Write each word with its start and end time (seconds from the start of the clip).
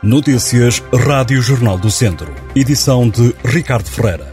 Notícias 0.00 0.80
Rádio 0.94 1.42
Jornal 1.42 1.76
do 1.76 1.90
Centro. 1.90 2.32
Edição 2.54 3.10
de 3.10 3.34
Ricardo 3.44 3.88
Ferreira. 3.88 4.32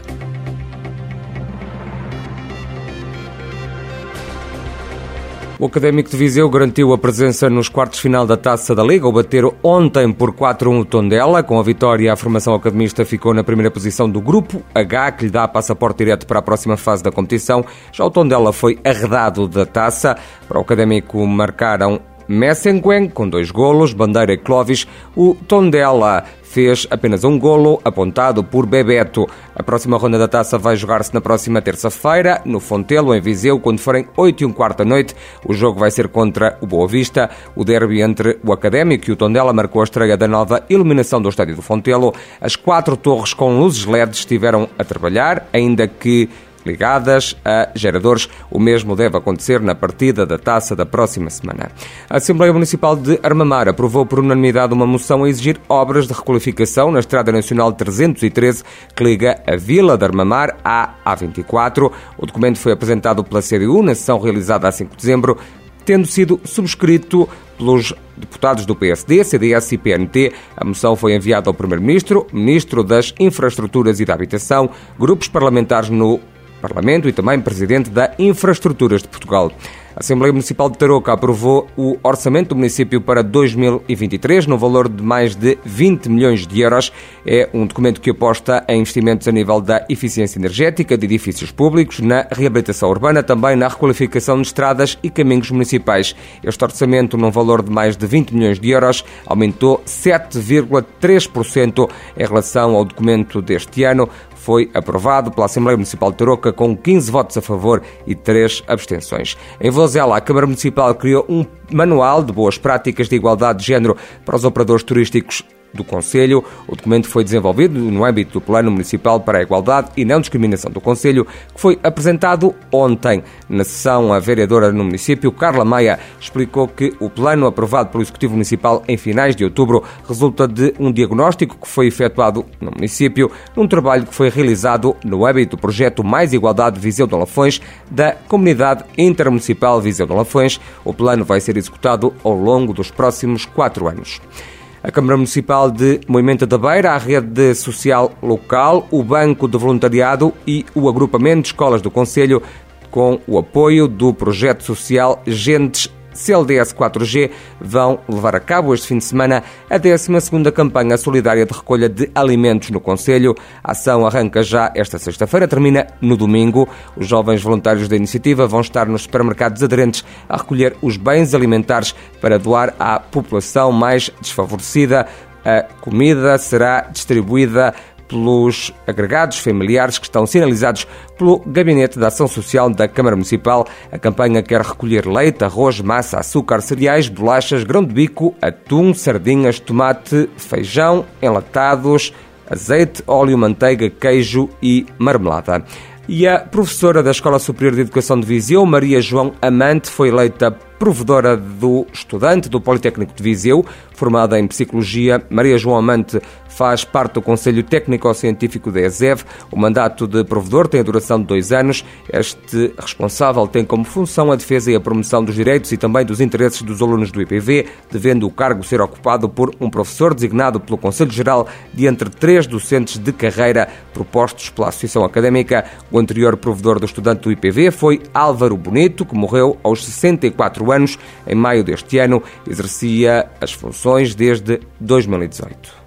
O 5.58 5.66
Académico 5.66 6.08
de 6.08 6.16
Viseu 6.16 6.48
garantiu 6.48 6.92
a 6.92 6.98
presença 6.98 7.50
nos 7.50 7.68
quartos 7.68 7.98
final 7.98 8.24
da 8.24 8.36
Taça 8.36 8.76
da 8.76 8.84
Liga. 8.84 9.08
O 9.08 9.12
bater 9.12 9.44
ontem 9.60 10.12
por 10.12 10.32
4-1 10.32 10.82
o 10.82 10.84
Tondela. 10.84 11.42
Com 11.42 11.58
a 11.58 11.64
vitória, 11.64 12.12
a 12.12 12.16
formação 12.16 12.54
academista 12.54 13.04
ficou 13.04 13.34
na 13.34 13.42
primeira 13.42 13.68
posição 13.68 14.08
do 14.08 14.20
grupo 14.20 14.62
H, 14.72 15.12
que 15.12 15.24
lhe 15.24 15.32
dá 15.32 15.48
passaporte 15.48 15.98
direto 15.98 16.28
para 16.28 16.38
a 16.38 16.42
próxima 16.42 16.76
fase 16.76 17.02
da 17.02 17.10
competição. 17.10 17.64
Já 17.90 18.04
o 18.04 18.10
Tondela 18.10 18.52
foi 18.52 18.78
arredado 18.84 19.48
da 19.48 19.66
taça. 19.66 20.16
Para 20.46 20.58
o 20.58 20.62
Académico 20.62 21.26
marcaram 21.26 22.00
Messenquen, 22.28 23.08
com 23.08 23.28
dois 23.28 23.50
golos, 23.50 23.92
Bandeira 23.92 24.32
e 24.32 24.36
Clovis. 24.36 24.86
O 25.14 25.36
Tondela 25.46 26.24
fez 26.56 26.86
apenas 26.90 27.22
um 27.22 27.38
golo, 27.38 27.80
apontado 27.84 28.42
por 28.42 28.64
Bebeto. 28.64 29.28
A 29.54 29.62
próxima 29.62 29.98
ronda 29.98 30.18
da 30.18 30.26
taça 30.26 30.56
vai 30.56 30.74
jogar-se 30.74 31.12
na 31.12 31.20
próxima 31.20 31.60
terça-feira, 31.60 32.40
no 32.46 32.60
Fontelo, 32.60 33.14
em 33.14 33.20
Viseu, 33.20 33.60
quando 33.60 33.78
forem 33.78 34.08
8 34.16 34.42
e 34.42 34.46
um 34.46 34.52
quarto 34.52 34.78
da 34.78 34.84
noite. 34.86 35.14
O 35.44 35.52
jogo 35.52 35.78
vai 35.78 35.90
ser 35.90 36.08
contra 36.08 36.56
o 36.62 36.66
Boa 36.66 36.88
Vista. 36.88 37.28
O 37.54 37.62
derby 37.62 38.00
entre 38.00 38.38
o 38.42 38.54
Académico 38.54 39.10
e 39.10 39.12
o 39.12 39.16
Tondela 39.16 39.52
marcou 39.52 39.82
a 39.82 39.84
estreia 39.84 40.16
da 40.16 40.26
nova 40.26 40.64
iluminação 40.70 41.20
do 41.20 41.28
estádio 41.28 41.56
do 41.56 41.62
Fontelo. 41.62 42.14
As 42.40 42.56
quatro 42.56 42.96
torres 42.96 43.34
com 43.34 43.58
luzes 43.58 43.84
LED 43.84 44.16
estiveram 44.16 44.66
a 44.78 44.84
trabalhar, 44.84 45.46
ainda 45.52 45.86
que 45.86 46.30
ligadas 46.66 47.36
a 47.44 47.70
geradores. 47.74 48.28
O 48.50 48.58
mesmo 48.58 48.94
deve 48.94 49.16
acontecer 49.16 49.60
na 49.60 49.74
partida 49.74 50.26
da 50.26 50.36
taça 50.36 50.76
da 50.76 50.84
próxima 50.84 51.30
semana. 51.30 51.70
A 52.10 52.16
Assembleia 52.16 52.52
Municipal 52.52 52.96
de 52.96 53.18
Armamar 53.22 53.68
aprovou 53.68 54.04
por 54.04 54.18
unanimidade 54.18 54.74
uma 54.74 54.86
moção 54.86 55.24
a 55.24 55.28
exigir 55.28 55.58
obras 55.68 56.06
de 56.06 56.12
requalificação 56.12 56.90
na 56.90 56.98
Estrada 56.98 57.32
Nacional 57.32 57.72
313 57.72 58.64
que 58.94 59.04
liga 59.04 59.40
a 59.46 59.56
Vila 59.56 59.96
de 59.96 60.04
Armamar 60.04 60.56
à 60.64 60.94
A24. 61.06 61.90
O 62.18 62.26
documento 62.26 62.58
foi 62.58 62.72
apresentado 62.72 63.22
pela 63.24 63.40
CDU 63.40 63.82
na 63.82 63.94
sessão 63.94 64.18
realizada 64.18 64.68
a 64.68 64.72
5 64.72 64.90
de 64.90 64.96
dezembro 64.96 65.38
tendo 65.86 66.04
sido 66.04 66.40
subscrito 66.44 67.28
pelos 67.56 67.94
deputados 68.16 68.66
do 68.66 68.74
PSD, 68.74 69.22
CDS 69.24 69.72
e 69.72 69.78
PNT. 69.78 70.32
A 70.56 70.64
moção 70.64 70.96
foi 70.96 71.14
enviada 71.14 71.48
ao 71.48 71.54
Primeiro-Ministro, 71.54 72.26
Ministro 72.32 72.82
das 72.82 73.14
Infraestruturas 73.18 74.00
e 74.00 74.04
da 74.04 74.12
Habitação, 74.12 74.68
grupos 74.98 75.28
parlamentares 75.28 75.88
no 75.88 76.20
Parlamento 76.66 77.08
e 77.08 77.12
também 77.12 77.40
Presidente 77.40 77.90
da 77.90 78.12
Infraestruturas 78.18 79.02
de 79.02 79.08
Portugal. 79.08 79.52
A 79.96 80.00
Assembleia 80.00 80.30
Municipal 80.30 80.68
de 80.68 80.76
Tarouca 80.76 81.10
aprovou 81.10 81.68
o 81.74 81.96
orçamento 82.02 82.50
do 82.50 82.56
município 82.56 83.00
para 83.00 83.22
2023 83.22 84.46
no 84.46 84.58
valor 84.58 84.90
de 84.90 85.02
mais 85.02 85.34
de 85.34 85.56
20 85.64 86.10
milhões 86.10 86.46
de 86.46 86.60
euros. 86.60 86.92
É 87.24 87.48
um 87.54 87.66
documento 87.66 87.98
que 87.98 88.10
aposta 88.10 88.62
em 88.68 88.80
investimentos 88.80 89.26
a 89.26 89.32
nível 89.32 89.58
da 89.58 89.86
eficiência 89.88 90.38
energética 90.38 90.98
de 90.98 91.06
edifícios 91.06 91.50
públicos, 91.50 92.00
na 92.00 92.26
reabilitação 92.30 92.90
urbana, 92.90 93.22
também 93.22 93.56
na 93.56 93.68
requalificação 93.68 94.36
de 94.36 94.48
estradas 94.48 94.98
e 95.02 95.08
caminhos 95.08 95.50
municipais. 95.50 96.14
Este 96.44 96.62
orçamento, 96.62 97.16
num 97.16 97.30
valor 97.30 97.62
de 97.62 97.70
mais 97.70 97.96
de 97.96 98.06
20 98.06 98.34
milhões 98.34 98.60
de 98.60 98.68
euros, 98.68 99.02
aumentou 99.24 99.82
7,3% 99.86 101.88
em 102.18 102.26
relação 102.26 102.74
ao 102.74 102.84
documento 102.84 103.40
deste 103.40 103.84
ano 103.84 104.10
foi 104.46 104.70
aprovado 104.72 105.32
pela 105.32 105.46
Assembleia 105.46 105.76
Municipal 105.76 106.12
de 106.12 106.18
Tarouca 106.18 106.52
com 106.52 106.76
15 106.76 107.10
votos 107.10 107.36
a 107.36 107.42
favor 107.42 107.82
e 108.06 108.14
3 108.14 108.62
abstenções. 108.68 109.36
Em 109.60 109.70
Vozela, 109.70 110.16
a 110.16 110.20
Câmara 110.20 110.46
Municipal 110.46 110.94
criou 110.94 111.26
um 111.28 111.44
manual 111.72 112.22
de 112.22 112.32
boas 112.32 112.56
práticas 112.56 113.08
de 113.08 113.16
igualdade 113.16 113.58
de 113.58 113.66
género 113.66 113.96
para 114.24 114.36
os 114.36 114.44
operadores 114.44 114.84
turísticos 114.84 115.42
do 115.76 115.84
Conselho. 115.84 116.42
O 116.66 116.74
documento 116.74 117.08
foi 117.08 117.22
desenvolvido 117.22 117.78
no 117.78 118.04
âmbito 118.04 118.32
do 118.32 118.40
Plano 118.40 118.70
Municipal 118.70 119.20
para 119.20 119.38
a 119.38 119.42
Igualdade 119.42 119.90
e 119.96 120.04
Não 120.04 120.20
Discriminação 120.20 120.70
do 120.70 120.80
Conselho, 120.80 121.26
que 121.54 121.60
foi 121.60 121.78
apresentado 121.82 122.54
ontem. 122.72 123.22
Na 123.48 123.62
sessão, 123.62 124.12
a 124.12 124.18
vereadora 124.18 124.72
no 124.72 124.84
município, 124.84 125.30
Carla 125.30 125.64
Maia, 125.64 125.98
explicou 126.20 126.66
que 126.66 126.94
o 126.98 127.08
plano 127.08 127.46
aprovado 127.46 127.90
pelo 127.90 128.02
Executivo 128.02 128.32
Municipal 128.32 128.82
em 128.88 128.96
finais 128.96 129.36
de 129.36 129.44
outubro 129.44 129.84
resulta 130.08 130.48
de 130.48 130.74
um 130.78 130.90
diagnóstico 130.90 131.56
que 131.56 131.68
foi 131.68 131.86
efetuado 131.86 132.44
no 132.60 132.70
município, 132.70 133.30
num 133.54 133.68
trabalho 133.68 134.06
que 134.06 134.14
foi 134.14 134.28
realizado 134.28 134.96
no 135.04 135.26
âmbito 135.26 135.56
do 135.56 135.60
projeto 135.60 136.02
Mais 136.02 136.32
Igualdade 136.32 136.80
Viseu 136.80 137.06
de 137.06 137.14
Lafões 137.14 137.60
da 137.90 138.12
Comunidade 138.12 138.84
Intermunicipal 138.96 139.80
Viseu 139.80 140.06
de 140.06 140.12
Lafões. 140.12 140.60
O 140.84 140.92
plano 140.92 141.24
vai 141.24 141.40
ser 141.40 141.56
executado 141.56 142.14
ao 142.24 142.34
longo 142.34 142.72
dos 142.72 142.90
próximos 142.90 143.44
quatro 143.44 143.88
anos 143.88 144.20
a 144.86 144.90
Câmara 144.92 145.16
Municipal 145.16 145.68
de 145.68 145.98
Moimenta 146.06 146.46
da 146.46 146.56
Beira, 146.56 146.92
a 146.92 146.96
Rede 146.96 147.56
Social 147.56 148.12
Local, 148.22 148.86
o 148.92 149.02
Banco 149.02 149.48
de 149.48 149.58
Voluntariado 149.58 150.32
e 150.46 150.64
o 150.76 150.88
Agrupamento 150.88 151.42
de 151.42 151.48
Escolas 151.48 151.82
do 151.82 151.90
Conselho, 151.90 152.40
com 152.88 153.18
o 153.26 153.36
apoio 153.36 153.88
do 153.88 154.14
projeto 154.14 154.62
social 154.62 155.20
Gentes 155.26 155.92
CLDS 156.16 156.72
4G 156.74 157.30
vão 157.60 158.00
levar 158.08 158.34
a 158.34 158.40
cabo 158.40 158.74
este 158.74 158.88
fim 158.88 158.98
de 158.98 159.04
semana 159.04 159.44
a 159.70 159.78
12ª 159.78 160.50
campanha 160.50 160.96
solidária 160.96 161.44
de 161.44 161.52
recolha 161.52 161.88
de 161.88 162.10
alimentos 162.14 162.70
no 162.70 162.80
Conselho. 162.80 163.34
A 163.62 163.72
ação 163.72 164.06
arranca 164.06 164.42
já 164.42 164.72
esta 164.74 164.98
sexta-feira, 164.98 165.46
termina 165.46 165.86
no 166.00 166.16
domingo. 166.16 166.68
Os 166.96 167.06
jovens 167.06 167.42
voluntários 167.42 167.88
da 167.88 167.96
iniciativa 167.96 168.46
vão 168.46 168.60
estar 168.60 168.86
nos 168.86 169.02
supermercados 169.02 169.62
aderentes 169.62 170.04
a 170.28 170.36
recolher 170.36 170.76
os 170.82 170.96
bens 170.96 171.34
alimentares 171.34 171.94
para 172.20 172.38
doar 172.38 172.74
à 172.78 172.98
população 172.98 173.70
mais 173.70 174.10
desfavorecida. 174.20 175.06
A 175.44 175.62
comida 175.80 176.36
será 176.38 176.80
distribuída 176.80 177.72
pelos 178.08 178.72
agregados 178.86 179.38
familiares 179.38 179.98
que 179.98 180.06
estão 180.06 180.26
sinalizados 180.26 180.86
pelo 181.18 181.40
Gabinete 181.46 181.98
da 181.98 182.08
Ação 182.08 182.26
Social 182.26 182.70
da 182.70 182.88
Câmara 182.88 183.16
Municipal. 183.16 183.66
A 183.90 183.98
campanha 183.98 184.42
quer 184.42 184.60
recolher 184.60 185.06
leite, 185.06 185.44
arroz, 185.44 185.80
massa, 185.80 186.18
açúcar, 186.18 186.60
cereais, 186.60 187.08
bolachas, 187.08 187.64
grão 187.64 187.84
de 187.84 187.92
bico, 187.92 188.34
atum, 188.40 188.94
sardinhas, 188.94 189.58
tomate, 189.58 190.28
feijão, 190.36 191.04
enlatados, 191.20 192.12
azeite, 192.48 193.02
óleo, 193.06 193.36
manteiga, 193.36 193.90
queijo 193.90 194.48
e 194.62 194.86
marmelada. 194.98 195.64
E 196.08 196.26
a 196.26 196.38
professora 196.38 197.02
da 197.02 197.10
Escola 197.10 197.38
Superior 197.40 197.74
de 197.74 197.80
Educação 197.80 198.20
de 198.20 198.26
Viseu, 198.26 198.64
Maria 198.64 199.00
João 199.00 199.32
Amante, 199.42 199.90
foi 199.90 200.08
eleita 200.08 200.56
provedora 200.78 201.36
do 201.36 201.86
estudante 201.92 202.48
do 202.48 202.60
Politécnico 202.60 203.14
de 203.14 203.22
Viseu, 203.22 203.64
formada 203.92 204.38
em 204.38 204.46
Psicologia. 204.46 205.24
Maria 205.30 205.56
João 205.58 205.76
Amante 205.76 206.20
faz 206.48 206.84
parte 206.84 207.14
do 207.14 207.22
Conselho 207.22 207.62
Técnico-Científico 207.62 208.70
da 208.70 208.80
ESEV. 208.80 209.24
O 209.50 209.58
mandato 209.58 210.06
de 210.06 210.24
provedor 210.24 210.66
tem 210.66 210.80
a 210.80 210.82
duração 210.82 211.20
de 211.20 211.26
dois 211.26 211.52
anos. 211.52 211.84
Este 212.10 212.72
responsável 212.78 213.46
tem 213.46 213.64
como 213.64 213.84
função 213.84 214.32
a 214.32 214.36
defesa 214.36 214.70
e 214.70 214.74
a 214.74 214.80
promoção 214.80 215.22
dos 215.22 215.34
direitos 215.34 215.70
e 215.72 215.76
também 215.76 216.04
dos 216.04 216.20
interesses 216.20 216.62
dos 216.62 216.80
alunos 216.80 217.10
do 217.10 217.20
IPV, 217.20 217.66
devendo 217.90 218.26
o 218.26 218.30
cargo 218.30 218.64
ser 218.64 218.80
ocupado 218.80 219.28
por 219.28 219.54
um 219.60 219.68
professor 219.68 220.14
designado 220.14 220.58
pelo 220.58 220.78
Conselho 220.78 221.10
Geral 221.10 221.46
de 221.74 221.86
entre 221.86 222.08
três 222.08 222.46
docentes 222.46 222.96
de 222.98 223.12
carreira 223.12 223.68
propostos 223.92 224.48
pela 224.48 224.68
Associação 224.68 225.04
Académica. 225.04 225.64
O 225.90 225.98
anterior 225.98 226.36
provedor 226.36 226.78
do 226.78 226.86
estudante 226.86 227.22
do 227.22 227.32
IPV 227.32 227.70
foi 227.70 228.02
Álvaro 228.14 228.56
Bonito, 228.56 229.04
que 229.04 229.14
morreu 229.14 229.58
aos 229.62 229.84
64 229.84 230.65
anos. 230.72 230.98
Em 231.26 231.34
maio 231.34 231.64
deste 231.64 231.98
ano, 231.98 232.22
exercia 232.48 233.30
as 233.40 233.52
funções 233.52 234.14
desde 234.14 234.60
2018. 234.80 235.85